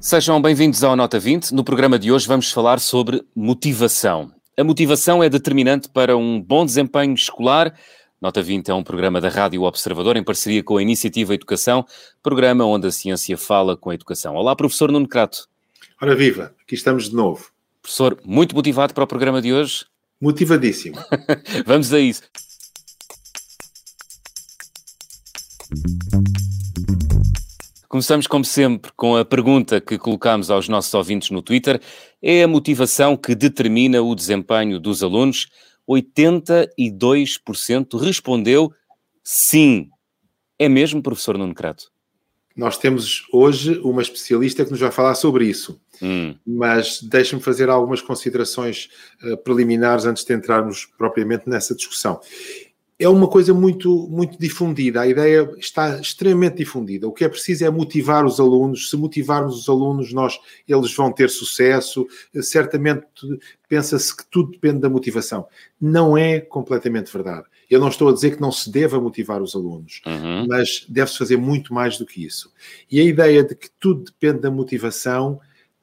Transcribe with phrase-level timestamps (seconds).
[0.00, 1.52] Sejam bem-vindos ao Nota 20.
[1.52, 4.30] No programa de hoje vamos falar sobre motivação.
[4.58, 7.74] A motivação é determinante para um bom desempenho escolar.
[8.20, 11.86] Nota 20 é um programa da Rádio Observador em parceria com a Iniciativa Educação,
[12.20, 14.34] programa onde a ciência fala com a educação.
[14.34, 15.48] Olá, professor Nuno Crato.
[16.02, 17.52] Ora viva, aqui estamos de novo.
[17.80, 19.86] Professor, muito motivado para o programa de hoje?
[20.20, 20.96] Motivadíssimo.
[21.64, 22.22] vamos a isso.
[27.88, 31.80] Começamos, como sempre, com a pergunta que colocamos aos nossos ouvintes no Twitter:
[32.20, 35.46] é a motivação que determina o desempenho dos alunos?
[35.88, 38.70] 82% respondeu
[39.24, 39.88] sim.
[40.58, 41.90] É mesmo, professor Nuno Crato?
[42.56, 45.80] Nós temos hoje uma especialista que nos vai falar sobre isso.
[46.02, 46.34] Hum.
[46.44, 48.90] Mas deixe-me fazer algumas considerações
[49.22, 52.20] uh, preliminares antes de entrarmos propriamente nessa discussão
[52.98, 55.02] é uma coisa muito, muito difundida.
[55.02, 57.06] A ideia está extremamente difundida.
[57.06, 58.90] O que é preciso é motivar os alunos.
[58.90, 62.06] Se motivarmos os alunos, nós, eles vão ter sucesso.
[62.42, 63.06] Certamente
[63.68, 65.46] pensa-se que tudo depende da motivação.
[65.80, 67.46] Não é completamente verdade.
[67.70, 70.46] Eu não estou a dizer que não se deva motivar os alunos, uhum.
[70.48, 72.50] mas deve-se fazer muito mais do que isso.
[72.90, 75.38] E a ideia de que tudo depende da motivação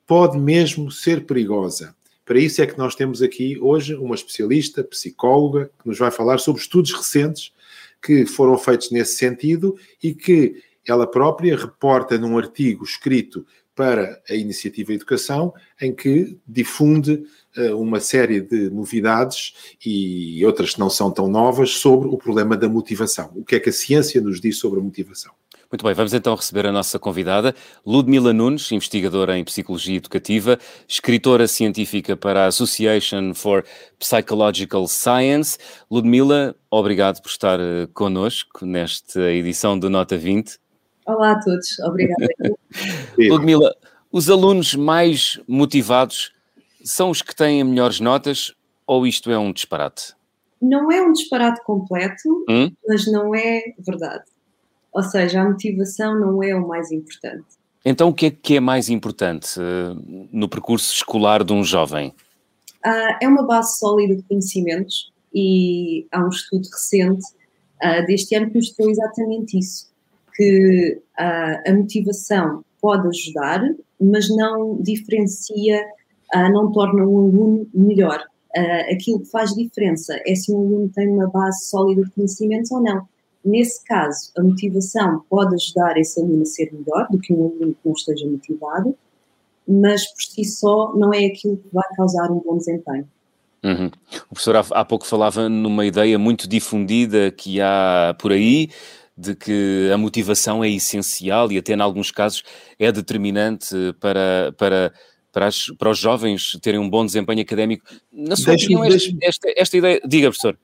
[0.05, 1.95] pode mesmo ser perigosa.
[2.25, 6.39] Para isso é que nós temos aqui hoje uma especialista, psicóloga, que nos vai falar
[6.39, 7.53] sobre estudos recentes
[8.01, 13.45] que foram feitos nesse sentido e que ela própria reporta num artigo escrito
[13.75, 17.23] para a Iniciativa Educação, em que difunde
[17.57, 22.55] uh, uma série de novidades e outras que não são tão novas sobre o problema
[22.55, 23.31] da motivação.
[23.35, 25.33] O que é que a ciência nos diz sobre a motivação?
[25.71, 31.47] Muito bem, vamos então receber a nossa convidada, Ludmila Nunes, investigadora em Psicologia Educativa, escritora
[31.47, 33.65] científica para a Association for
[33.99, 35.57] Psychological Science.
[35.89, 40.59] Ludmila, obrigado por estar eh, connosco nesta edição do Nota 20.
[41.05, 42.27] Olá a todos, obrigada.
[43.17, 43.75] Ludmila,
[44.11, 46.33] os alunos mais motivados
[46.83, 48.53] são os que têm melhores notas
[48.87, 50.13] ou isto é um disparate?
[50.61, 52.71] Não é um disparate completo, hum?
[52.87, 54.23] mas não é verdade.
[54.91, 57.45] Ou seja, a motivação não é o mais importante.
[57.83, 62.09] Então, o que é que é mais importante uh, no percurso escolar de um jovem?
[62.83, 67.25] Uh, é uma base sólida de conhecimentos e há um estudo recente
[67.83, 69.87] uh, deste ano que mostrou exatamente isso,
[70.35, 73.61] que a motivação pode ajudar,
[73.99, 75.83] mas não diferencia,
[76.51, 78.23] não torna um aluno melhor.
[78.89, 82.81] aquilo que faz diferença é se um aluno tem uma base sólida de conhecimentos ou
[82.81, 83.07] não.
[83.43, 87.73] Nesse caso, a motivação pode ajudar esse aluno a ser melhor do que um aluno
[87.73, 88.95] que não esteja motivado,
[89.67, 93.07] mas por si só não é aquilo que vai causar um bom desempenho.
[93.63, 93.87] Uhum.
[94.29, 98.69] O professor há pouco falava numa ideia muito difundida que há por aí,
[99.17, 102.43] de que a motivação é essencial e até em alguns casos
[102.77, 104.93] é determinante para, para,
[105.31, 107.85] para, as, para os jovens terem um bom desempenho académico.
[108.11, 110.01] Na sua opinião, esta, esta, esta, ideia...
[110.05, 110.57] Diga, professor.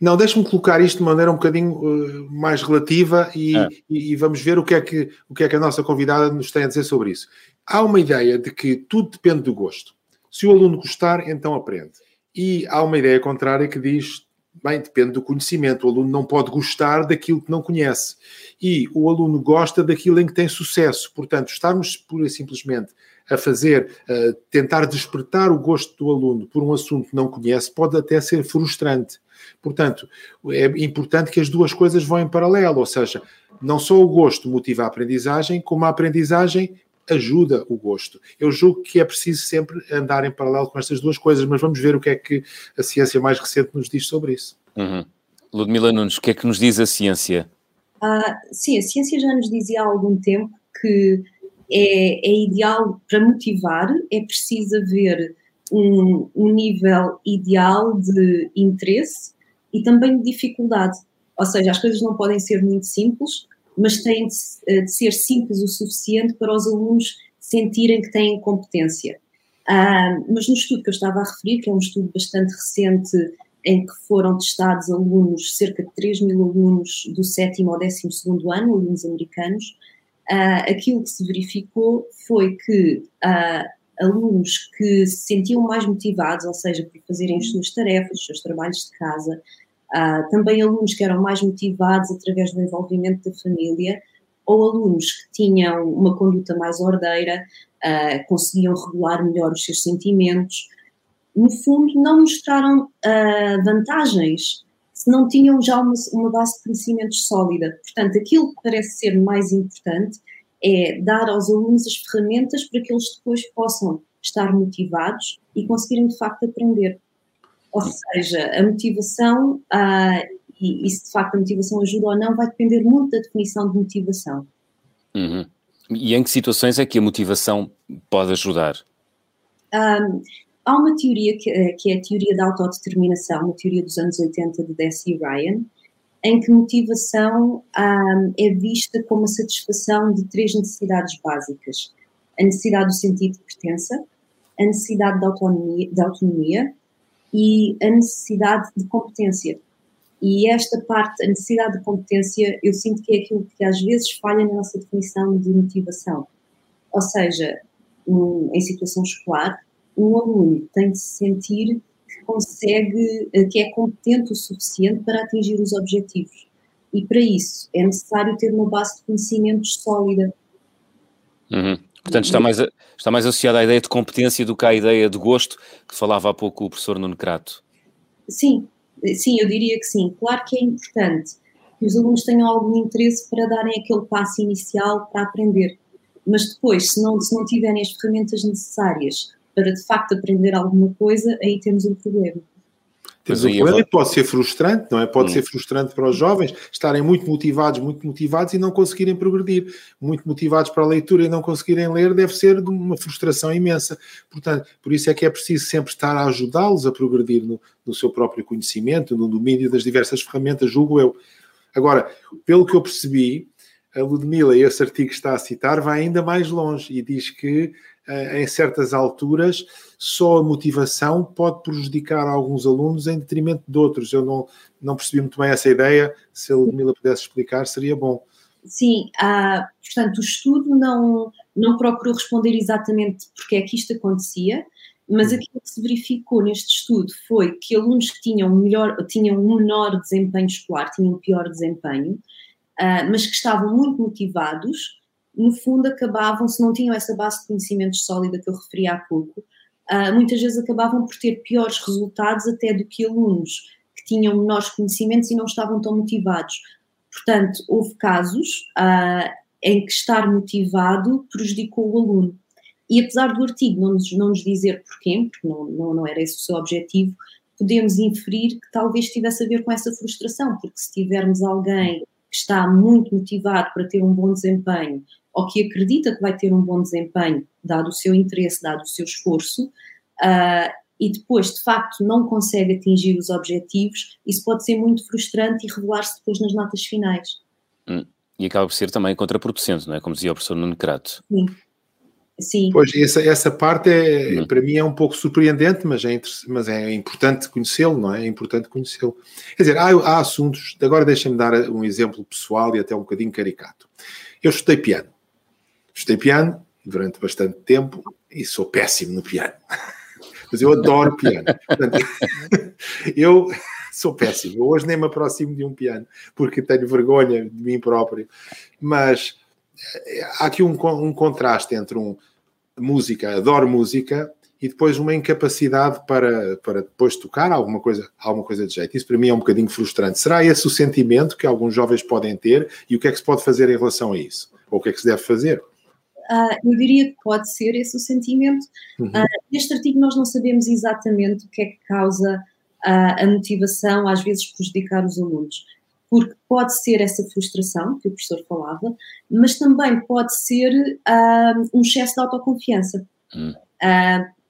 [0.00, 3.68] Não, deixe-me colocar isto de maneira um bocadinho uh, mais relativa e, é.
[3.90, 6.32] e, e, vamos ver o que, é que, o que é que a nossa convidada
[6.32, 7.26] nos tem a dizer sobre isso.
[7.66, 9.92] Há uma ideia de que tudo depende do gosto.
[10.30, 11.92] Se o aluno gostar, então aprende.
[12.34, 14.27] E há uma ideia contrária que diz,
[14.62, 15.86] bem, depende do conhecimento.
[15.86, 18.16] O aluno não pode gostar daquilo que não conhece.
[18.60, 21.12] E o aluno gosta daquilo em que tem sucesso.
[21.14, 22.92] Portanto, estarmos pura e simplesmente
[23.30, 27.72] a fazer, a tentar despertar o gosto do aluno por um assunto que não conhece,
[27.72, 29.20] pode até ser frustrante.
[29.60, 30.08] Portanto,
[30.50, 33.22] é importante que as duas coisas vão em paralelo, ou seja,
[33.60, 38.20] não só o gosto motiva a aprendizagem, como a aprendizagem ajuda o gosto.
[38.38, 41.78] Eu julgo que é preciso sempre andar em paralelo com estas duas coisas, mas vamos
[41.78, 42.42] ver o que é que
[42.76, 44.56] a ciência mais recente nos diz sobre isso.
[44.76, 45.04] Uhum.
[45.52, 47.48] Ludmila Nunes, o que é que nos diz a ciência?
[48.00, 51.22] Ah, sim, a ciência já nos dizia há algum tempo que
[51.70, 55.34] é, é ideal para motivar, é preciso haver
[55.72, 59.32] um, um nível ideal de interesse
[59.72, 60.98] e também de dificuldade.
[61.36, 63.46] Ou seja, as coisas não podem ser muito simples,
[63.78, 64.34] mas têm de,
[64.66, 69.18] eh, de ser simples o suficiente para os alunos sentirem que têm competência.
[69.66, 73.16] Ah, mas no estudo que eu estava a referir, que é um estudo bastante recente,
[73.64, 78.50] em que foram testados alunos, cerca de 3 mil alunos do sétimo ao décimo segundo
[78.50, 79.76] ano, alunos americanos,
[80.30, 83.64] ah, aquilo que se verificou foi que ah,
[84.00, 88.40] alunos que se sentiam mais motivados, ou seja, por fazerem as suas tarefas, os seus
[88.40, 89.42] trabalhos de casa,
[89.94, 94.00] uh, também alunos que eram mais motivados através do envolvimento da família,
[94.46, 97.44] ou alunos que tinham uma conduta mais ordeira,
[97.84, 100.68] uh, conseguiam regular melhor os seus sentimentos.
[101.36, 104.66] No fundo, não mostraram uh, vantagens
[104.98, 107.78] se não tinham já uma, uma base de conhecimentos sólida.
[107.84, 110.18] Portanto, aquilo que parece ser mais importante
[110.62, 116.08] é dar aos alunos as ferramentas para que eles depois possam estar motivados e conseguirem
[116.08, 116.98] de facto aprender.
[117.72, 120.22] Ou seja, a motivação, ah,
[120.60, 123.70] e, e, se de facto a motivação ajuda ou não, vai depender muito da definição
[123.70, 124.46] de motivação.
[125.14, 125.44] Uhum.
[125.90, 127.70] E em que situações é que a motivação
[128.10, 128.76] pode ajudar?
[129.74, 130.22] Um,
[130.64, 134.18] há uma teoria que, eh, que, é a teoria da autodeterminação, uma teoria dos anos
[134.18, 135.62] 80 de Deci Ryan,
[136.24, 141.94] em que motivação um, é vista como a satisfação de três necessidades básicas:
[142.38, 144.04] a necessidade do sentido de pertença,
[144.58, 146.74] a necessidade de autonomia, de autonomia
[147.32, 149.58] e a necessidade de competência.
[150.20, 154.12] E esta parte, a necessidade de competência, eu sinto que é aquilo que às vezes
[154.12, 156.26] falha na nossa definição de motivação.
[156.90, 157.60] Ou seja,
[158.06, 159.60] um, em situação escolar,
[159.96, 165.22] um aluno tem de se sentir que consegue, eh, que é competente o suficiente para
[165.22, 166.48] atingir os objetivos.
[166.92, 170.32] E para isso é necessário ter uma base de conhecimentos sólida.
[171.50, 171.78] Uhum.
[172.02, 172.58] Portanto, está mais,
[172.98, 175.56] está mais associada à ideia de competência do que à ideia de gosto
[175.88, 177.62] que falava há pouco o professor Nuno Crato.
[178.28, 178.66] Sim,
[179.14, 180.14] sim, eu diria que sim.
[180.18, 181.36] Claro que é importante
[181.78, 185.78] que os alunos tenham algum interesse para darem aquele passo inicial para aprender.
[186.26, 190.94] Mas depois, se não, se não tiverem as ferramentas necessárias para de facto aprender alguma
[190.98, 192.42] coisa, aí temos um problema.
[193.34, 195.06] Problema e pode ser frustrante, não é?
[195.06, 195.32] Pode hum.
[195.34, 199.74] ser frustrante para os jovens estarem muito motivados, muito motivados e não conseguirem progredir.
[200.00, 203.98] Muito motivados para a leitura e não conseguirem ler deve ser de uma frustração imensa.
[204.30, 207.94] Portanto, por isso é que é preciso sempre estar a ajudá-los a progredir no, no
[207.94, 211.16] seu próprio conhecimento, no domínio das diversas ferramentas, julgo eu.
[211.74, 212.10] Agora,
[212.44, 213.48] pelo que eu percebi,
[213.98, 217.72] a Ludmilla, esse artigo que está a citar, vai ainda mais longe e diz que
[218.32, 219.66] em certas alturas,
[219.98, 224.12] só a motivação pode prejudicar alguns alunos em detrimento de outros.
[224.12, 224.48] Eu não,
[224.80, 226.14] não percebi muito bem essa ideia.
[226.32, 228.24] Se a Ludmila pudesse explicar, seria bom.
[228.64, 234.64] Sim, ah, portanto, o estudo não, não procurou responder exatamente porque é que isto acontecia,
[235.08, 239.56] mas aquilo que se verificou neste estudo foi que alunos que tinham, melhor, tinham um
[239.56, 242.18] menor desempenho escolar, tinham um pior desempenho,
[242.78, 244.98] ah, mas que estavam muito motivados,
[245.38, 248.98] no fundo acabavam, se não tinham essa base de conhecimentos sólida que eu referi há
[248.98, 249.40] pouco,
[249.90, 253.62] uh, muitas vezes acabavam por ter piores resultados até do que alunos
[253.96, 256.60] que tinham menores conhecimentos e não estavam tão motivados.
[257.12, 259.30] Portanto, houve casos uh,
[259.62, 262.38] em que estar motivado prejudicou o aluno.
[262.90, 266.20] E apesar do artigo não nos, não nos dizer porquê, porque não, não, não era
[266.20, 267.14] esse o seu objetivo,
[267.58, 272.36] podemos inferir que talvez tivesse a ver com essa frustração, porque se tivermos alguém que
[272.36, 275.02] está muito motivado para ter um bom desempenho,
[275.32, 278.86] ou que acredita que vai ter um bom desempenho, dado o seu interesse, dado o
[278.86, 284.76] seu esforço, uh, e depois, de facto, não consegue atingir os objetivos, isso pode ser
[284.76, 287.38] muito frustrante e revelar-se depois nas notas finais.
[287.88, 288.04] Hum.
[288.38, 290.00] E acaba por ser também contraproducente, não é?
[290.00, 291.22] Como dizia o professor Nuno Crato.
[291.28, 291.46] Sim.
[292.40, 292.70] Sim.
[292.72, 294.46] Pois, essa, essa parte é, hum.
[294.46, 298.22] para mim é um pouco surpreendente, mas é, mas é importante conhecê-lo, não é?
[298.22, 299.16] É importante conhecê-lo.
[299.56, 303.32] Quer dizer, há, há assuntos, agora deixem-me dar um exemplo pessoal e até um bocadinho
[303.32, 303.88] caricato.
[304.40, 305.08] Eu estudei piano.
[305.92, 309.54] Estudei piano durante bastante tempo e sou péssimo no piano.
[310.50, 311.44] Mas eu adoro piano.
[311.66, 311.98] Portanto,
[313.16, 313.48] eu
[313.92, 314.58] sou péssimo.
[314.58, 318.28] Eu hoje nem me aproximo de um piano porque tenho vergonha de mim próprio.
[318.80, 319.36] Mas
[320.38, 322.16] há aqui um, um contraste entre um
[322.78, 328.66] música, adoro música, e depois uma incapacidade para, para depois tocar alguma coisa, alguma coisa
[328.66, 328.96] de jeito.
[328.96, 330.18] Isso para mim é um bocadinho frustrante.
[330.18, 333.24] Será esse o sentimento que alguns jovens podem ter e o que é que se
[333.24, 334.52] pode fazer em relação a isso?
[334.70, 335.62] Ou o que é que se deve fazer?
[336.30, 338.66] Uh, eu diria que pode ser esse o sentimento.
[338.98, 339.06] Uhum.
[339.08, 342.42] Uh, neste artigo nós não sabemos exatamente o que é que causa
[342.84, 345.64] uh, a motivação, às vezes prejudicar os alunos,
[346.10, 348.94] porque pode ser essa frustração que o professor falava,
[349.30, 350.72] mas também pode ser
[351.72, 353.06] um excesso de autoconfiança.
[353.34, 353.52] Uhum.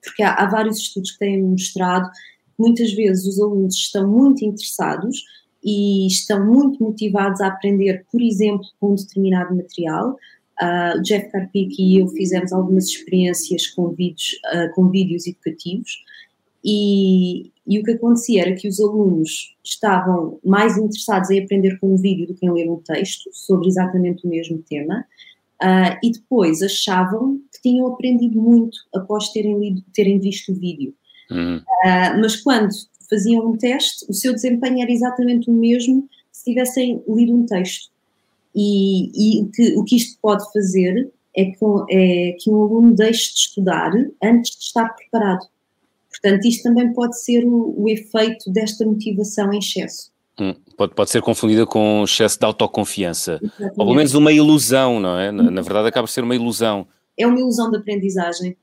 [0.01, 4.45] porque há, há, vários estudos que têm mostrado que muitas vezes os alunos estão muito
[4.45, 5.25] interessados
[5.65, 10.17] e estão muito motivados a aprender, por exemplo, com um determinado material,
[10.61, 16.03] Uh, Jeff Karpik e eu fizemos algumas experiências com vídeos, uh, com vídeos educativos
[16.65, 21.95] e, e, o que acontecia era que os alunos estavam mais interessados em aprender com
[21.95, 25.05] um vídeo do que em ler um texto sobre exatamente o mesmo tema
[25.63, 30.95] uh, e depois achavam que tinham aprendido muito após terem, lido, terem visto o vídeo.
[31.31, 31.61] Uhum.
[32.23, 32.71] mas quando
[33.11, 37.91] faziam um teste, o seu desempenho era exatamente o mesmo se tivessem lido um texto.
[38.55, 42.95] E, e o, que, o que isto pode fazer é que, é que um aluno
[42.95, 45.47] deixe de estudar antes de estar preparado.
[46.21, 50.11] Portanto, isto também pode ser o, o efeito desta motivação em excesso.
[50.41, 53.41] Hum, pode, pode ser confundida com excesso de autoconfiança.
[53.43, 53.75] Exatamente.
[53.79, 55.33] Ou pelo menos uma ilusão, não é?
[55.33, 56.87] Na, na, verdade, acaba por ser uma ilusão.
[57.17, 58.57] É uma ilusão de aprendizagem.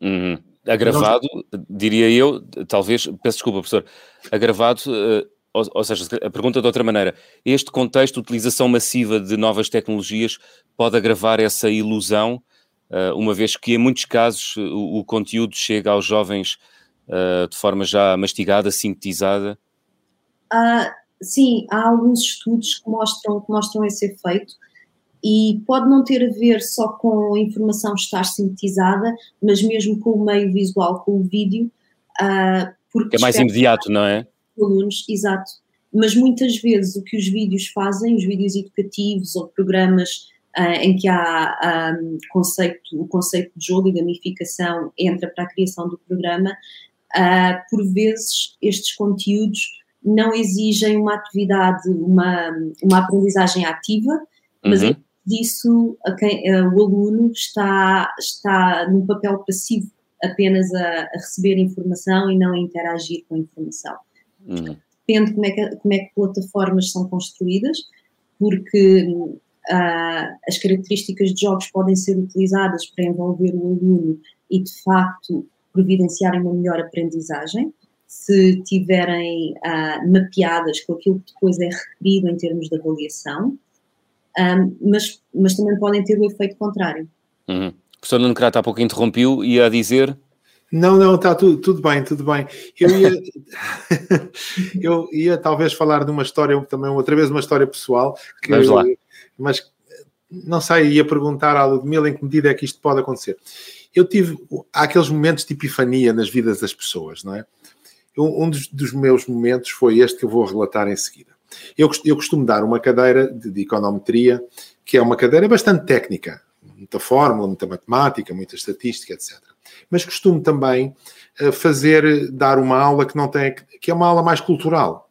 [0.00, 0.38] Uhum.
[0.66, 1.28] Agravado,
[1.68, 3.84] diria eu, talvez, peço desculpa, professor,
[4.30, 7.14] agravado, uh, ou, ou, seja, a pergunta de outra maneira,
[7.44, 10.38] este contexto de utilização massiva de novas tecnologias
[10.74, 12.42] pode agravar essa ilusão,
[12.90, 16.56] uh, uma vez que em muitos casos o conteúdo chega aos jovens
[17.08, 19.58] uh, de forma já mastigada, sintetizada?
[21.24, 24.54] Sim, há alguns estudos que mostram, que mostram esse efeito
[25.24, 30.10] e pode não ter a ver só com a informação estar sintetizada, mas mesmo com
[30.10, 31.70] o meio visual, com o vídeo.
[32.20, 34.26] Uh, porque é mais imediato, não é?
[34.60, 35.50] Alunos, exato.
[35.92, 40.94] Mas muitas vezes o que os vídeos fazem, os vídeos educativos ou programas uh, em
[40.94, 45.98] que há um, conceito, o conceito de jogo e gamificação entra para a criação do
[46.06, 46.54] programa,
[47.16, 49.60] uh, por vezes estes conteúdos
[50.04, 52.50] não exigem uma atividade, uma,
[52.82, 54.20] uma aprendizagem ativa,
[54.64, 54.94] mas uhum.
[55.26, 59.90] disso quem, uh, o aluno está, está num papel passivo,
[60.22, 63.96] apenas a, a, receber informação e não a interagir com a informação.
[64.46, 64.76] Uhum.
[65.06, 67.78] Depende como é, que, como é que plataformas são construídas,
[68.38, 74.82] porque uh, as características de jogos podem ser utilizadas para envolver o aluno e, de
[74.82, 77.74] facto, providenciarem uma melhor aprendizagem
[78.06, 83.58] se tiverem uh, mapeadas com aquilo que depois é requerido em termos de avaliação,
[84.38, 87.08] um, mas, mas também podem ter o efeito contrário.
[87.48, 87.68] Uhum.
[87.68, 90.16] O professor Nuno Crato há pouco interrompeu e ia dizer...
[90.70, 92.46] Não, não, está tudo, tudo bem, tudo bem.
[92.80, 93.12] Eu ia,
[94.80, 98.68] eu ia talvez falar de uma história, também outra vez uma história pessoal, que, Vamos
[98.68, 98.84] lá.
[99.38, 99.70] mas
[100.30, 103.36] não sei, ia perguntar à Ludmila em que medida é que isto pode acontecer.
[103.94, 104.36] Eu tive,
[104.72, 107.44] há aqueles momentos de epifania nas vidas das pessoas, não é?
[108.16, 111.32] um dos, dos, meus momentos foi este que eu vou relatar em seguida.
[111.76, 114.42] Eu, eu costumo dar uma cadeira de, de, econometria,
[114.84, 119.38] que é uma cadeira bastante técnica, muita fórmula, muita matemática, muita estatística, etc.
[119.90, 120.94] Mas costumo também
[121.40, 125.10] uh, fazer, dar uma aula que não tem, que é uma aula mais cultural,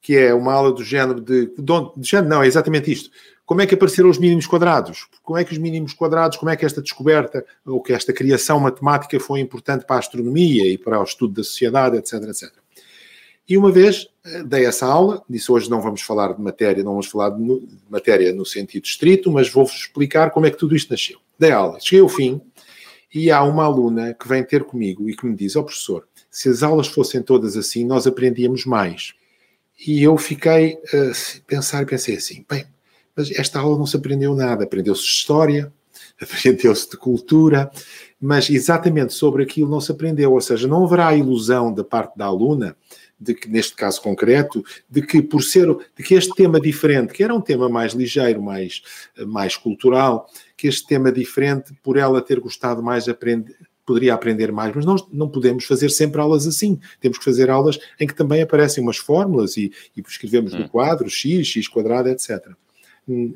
[0.00, 3.10] que é uma aula do género de, de, de género, não, é exatamente isto
[3.48, 5.08] como é que apareceram os mínimos quadrados?
[5.22, 8.60] Como é que os mínimos quadrados, como é que esta descoberta ou que esta criação
[8.60, 12.52] matemática foi importante para a astronomia e para o estudo da sociedade, etc, etc.
[13.48, 16.90] E uma vez eh, dei essa aula, disse hoje não vamos falar de matéria, não
[16.90, 20.90] vamos falar de matéria no sentido estrito, mas vou-vos explicar como é que tudo isto
[20.90, 21.18] nasceu.
[21.38, 22.42] Dei aula, cheguei ao fim
[23.14, 26.06] e há uma aluna que vem ter comigo e que me diz, ó oh, professor,
[26.30, 29.14] se as aulas fossem todas assim, nós aprendíamos mais.
[29.86, 32.66] E eu fiquei a pensar e pensei assim, bem,
[33.18, 34.62] mas esta aula não se aprendeu nada.
[34.62, 35.72] Aprendeu-se história,
[36.22, 37.68] aprendeu-se de cultura,
[38.20, 40.32] mas exatamente sobre aquilo não se aprendeu.
[40.32, 42.76] Ou seja, não haverá ilusão da parte da aluna
[43.20, 47.24] de que neste caso concreto, de que por ser, de que este tema diferente, que
[47.24, 48.80] era um tema mais ligeiro, mais,
[49.26, 54.72] mais cultural, que este tema diferente, por ela ter gostado mais, aprender, poderia aprender mais,
[54.72, 56.78] mas nós não podemos fazer sempre aulas assim.
[57.00, 60.68] Temos que fazer aulas em que também aparecem umas fórmulas e, e escrevemos no hum.
[60.68, 62.54] quadro x, x quadrado, etc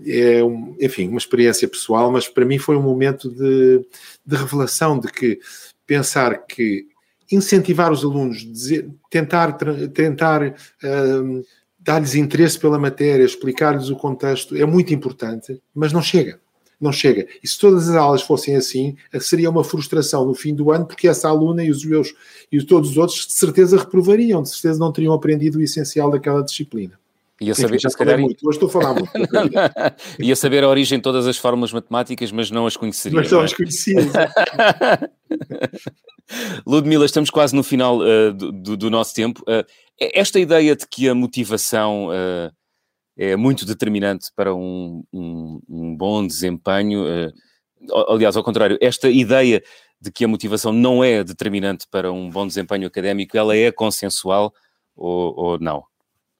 [0.07, 3.85] é, um, enfim, uma experiência pessoal, mas para mim foi um momento de,
[4.25, 5.39] de revelação de que
[5.87, 6.87] pensar que
[7.31, 9.53] incentivar os alunos, dizer, tentar,
[9.93, 11.43] tentar um,
[11.79, 16.41] dar-lhes interesse pela matéria, explicar-lhes o contexto, é muito importante, mas não chega.
[16.81, 17.29] Não chega.
[17.43, 21.07] E se todas as aulas fossem assim, seria uma frustração no fim do ano, porque
[21.07, 22.13] essa aluna e os meus
[22.51, 26.43] e todos os outros de certeza reprovariam, de certeza não teriam aprendido o essencial daquela
[26.43, 26.99] disciplina.
[27.43, 29.11] Ia saber, já calhar, muito, hoje estou a falar muito.
[30.21, 33.19] ia saber a origem de todas as fórmulas matemáticas, mas não as conheceria.
[33.19, 33.47] Mas não, não é?
[33.47, 33.97] as conhecia.
[36.65, 39.43] Ludmila, estamos quase no final uh, do, do, nosso tempo.
[39.43, 39.67] Uh,
[39.99, 42.53] esta ideia de que a motivação uh,
[43.17, 47.05] é muito determinante para um, um, um bom desempenho,
[48.09, 49.63] aliás, ao contrário, esta ideia
[50.01, 54.53] de que a motivação não é determinante para um bom desempenho académico, ela é consensual
[54.97, 55.85] ou, ou não?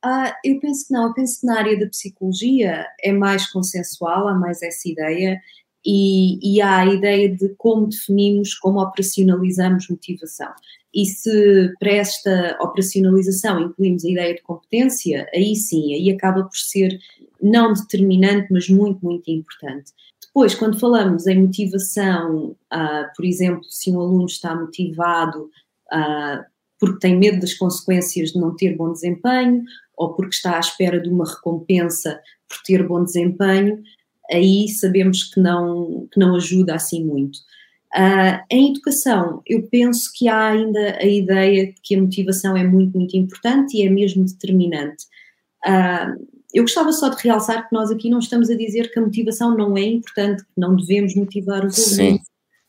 [0.03, 4.27] Ah, eu penso que não, eu penso que na área da psicologia é mais consensual,
[4.27, 5.41] há mais essa ideia
[5.85, 10.53] e, e, há a ideia de como definimos, como operacionalizamos motivação.
[10.95, 16.57] E se para esta operacionalização incluímos a ideia de competência, aí sim, aí acaba por
[16.57, 16.99] ser
[17.41, 19.93] não determinante, mas muito, muito importante.
[20.25, 25.51] Depois, quando falamos em motivação, ah, por exemplo, se um aluno está motivado
[25.91, 26.45] ah,
[26.83, 29.63] porque tem medo das consequências de não ter bom desempenho,
[30.03, 33.83] ou porque está à espera de uma recompensa por ter bom desempenho,
[34.31, 37.39] aí sabemos que não, que não ajuda assim muito.
[37.95, 42.65] Uh, em educação, eu penso que há ainda a ideia de que a motivação é
[42.65, 45.05] muito, muito importante e é mesmo determinante.
[45.67, 49.03] Uh, eu gostava só de realçar que nós aqui não estamos a dizer que a
[49.03, 52.03] motivação não é importante, que não devemos motivar os Sim.
[52.03, 52.23] alunos,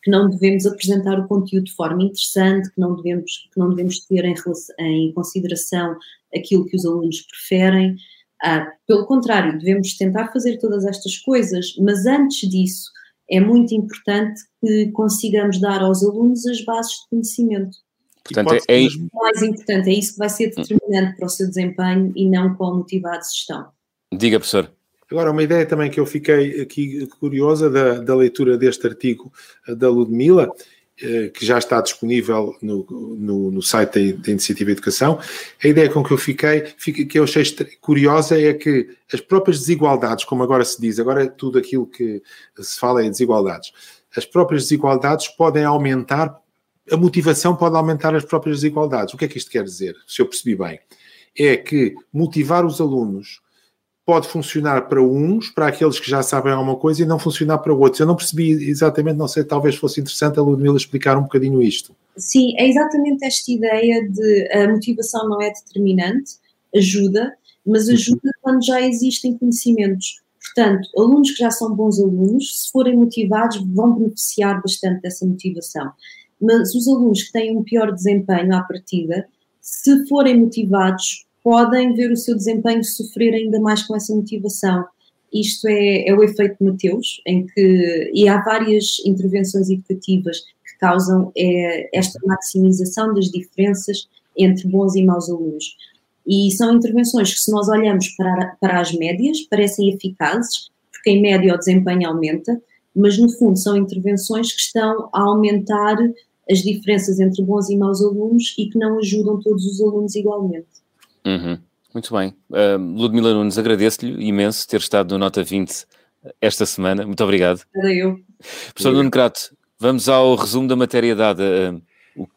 [0.03, 3.99] que não devemos apresentar o conteúdo de forma interessante, que não devemos, que não devemos
[4.05, 4.35] ter em,
[4.79, 5.97] em consideração
[6.35, 7.95] aquilo que os alunos preferem.
[8.43, 12.91] Uh, pelo contrário, devemos tentar fazer todas estas coisas, mas antes disso,
[13.29, 17.77] é muito importante que consigamos dar aos alunos as bases de conhecimento.
[18.23, 22.13] Portanto, é, é mais importante, é isso que vai ser determinante para o seu desempenho
[22.15, 23.67] e não qual motivado estão.
[24.13, 24.71] Diga, professor.
[25.11, 29.31] Agora, uma ideia também que eu fiquei aqui curiosa da, da leitura deste artigo
[29.67, 30.63] da Ludmila, eh,
[31.33, 35.19] que já está disponível no, no, no site da, Iniciativa Educação.
[35.61, 37.43] A ideia com que eu fiquei, que eu achei
[37.81, 42.21] curiosa, é que as próprias desigualdades, como agora se diz, agora tudo aquilo que
[42.57, 43.73] se fala é desigualdades,
[44.15, 46.39] as próprias desigualdades podem aumentar,
[46.89, 49.13] a motivação pode aumentar as próprias desigualdades.
[49.13, 50.79] O que é que isto quer dizer, se eu percebi bem?
[51.37, 53.42] É que motivar os alunos
[54.05, 57.73] pode funcionar para uns, para aqueles que já sabem alguma coisa, e não funcionar para
[57.73, 57.99] outros.
[57.99, 61.95] Eu não percebi exatamente, não sei, talvez fosse interessante a Ludmila explicar um bocadinho isto.
[62.17, 66.33] Sim, é exatamente esta ideia de a motivação não é determinante,
[66.75, 67.33] ajuda,
[67.65, 70.21] mas ajuda quando já existem conhecimentos.
[70.39, 75.91] Portanto, alunos que já são bons alunos, se forem motivados, vão beneficiar bastante dessa motivação.
[76.41, 79.25] Mas os alunos que têm um pior desempenho à partida,
[79.61, 84.85] se forem motivados, podem ver o seu desempenho sofrer ainda mais com essa motivação.
[85.31, 90.77] Isto é, é o efeito de Mateus, em que, e há várias intervenções educativas que
[90.79, 94.07] causam é, esta maximização das diferenças
[94.37, 95.75] entre bons e maus alunos.
[96.25, 101.21] E são intervenções que, se nós olhamos para, para as médias, parecem eficazes, porque em
[101.21, 102.61] média o desempenho aumenta,
[102.95, 105.97] mas no fundo são intervenções que estão a aumentar
[106.49, 110.82] as diferenças entre bons e maus alunos e que não ajudam todos os alunos igualmente.
[111.25, 111.57] Uhum.
[111.93, 112.35] Muito bem.
[112.49, 115.85] Uh, Ludmila Nunes, agradeço-lhe imenso ter estado no Nota 20
[116.41, 117.05] esta semana.
[117.05, 117.61] Muito obrigado.
[117.75, 118.19] Era eu.
[118.73, 121.43] Professor Nuno Crato, vamos ao resumo da matéria dada.
[122.15, 122.27] Eu,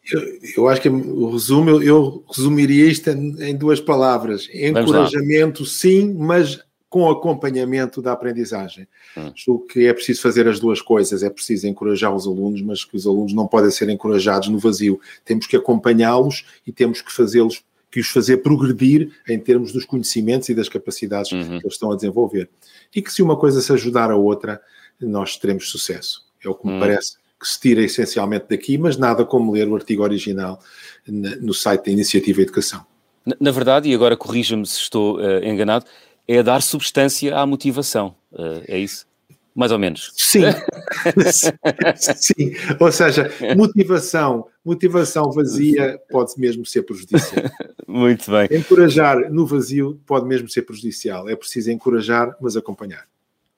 [0.56, 4.48] eu, acho que o resumo, eu, eu resumiria isto em, em duas palavras.
[4.52, 8.86] Encorajamento, sim, mas com acompanhamento da aprendizagem.
[9.16, 9.32] Hum.
[9.34, 12.96] Julgo que é preciso fazer as duas coisas, é preciso encorajar os alunos, mas que
[12.96, 15.00] os alunos não podem ser encorajados no vazio.
[15.24, 17.62] Temos que acompanhá-los e temos que fazê-los
[17.96, 21.58] que os fazer progredir em termos dos conhecimentos e das capacidades uhum.
[21.58, 22.50] que eles estão a desenvolver.
[22.94, 24.60] E que se uma coisa se ajudar a outra,
[25.00, 26.26] nós teremos sucesso.
[26.44, 26.78] É o que me uhum.
[26.78, 30.60] parece que se tira essencialmente daqui, mas nada como ler o artigo original
[31.06, 32.84] no site da Iniciativa Educação.
[33.24, 35.86] Na, na verdade, e agora corrija-me se estou uh, enganado,
[36.28, 38.14] é dar substância à motivação.
[38.30, 39.06] Uh, é isso?
[39.54, 40.12] mais ou menos.
[40.14, 40.42] Sim,
[41.96, 42.54] sim.
[42.78, 47.44] Ou seja, motivação, motivação vazia pode mesmo ser prejudicial.
[47.86, 48.48] Muito bem.
[48.50, 51.28] Encorajar no vazio pode mesmo ser prejudicial.
[51.28, 53.06] É preciso encorajar, mas acompanhar.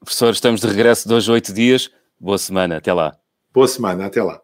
[0.01, 1.91] Professor, estamos de regresso de hoje oito dias.
[2.21, 3.17] Boa semana, até lá.
[3.53, 4.41] Boa semana, até lá.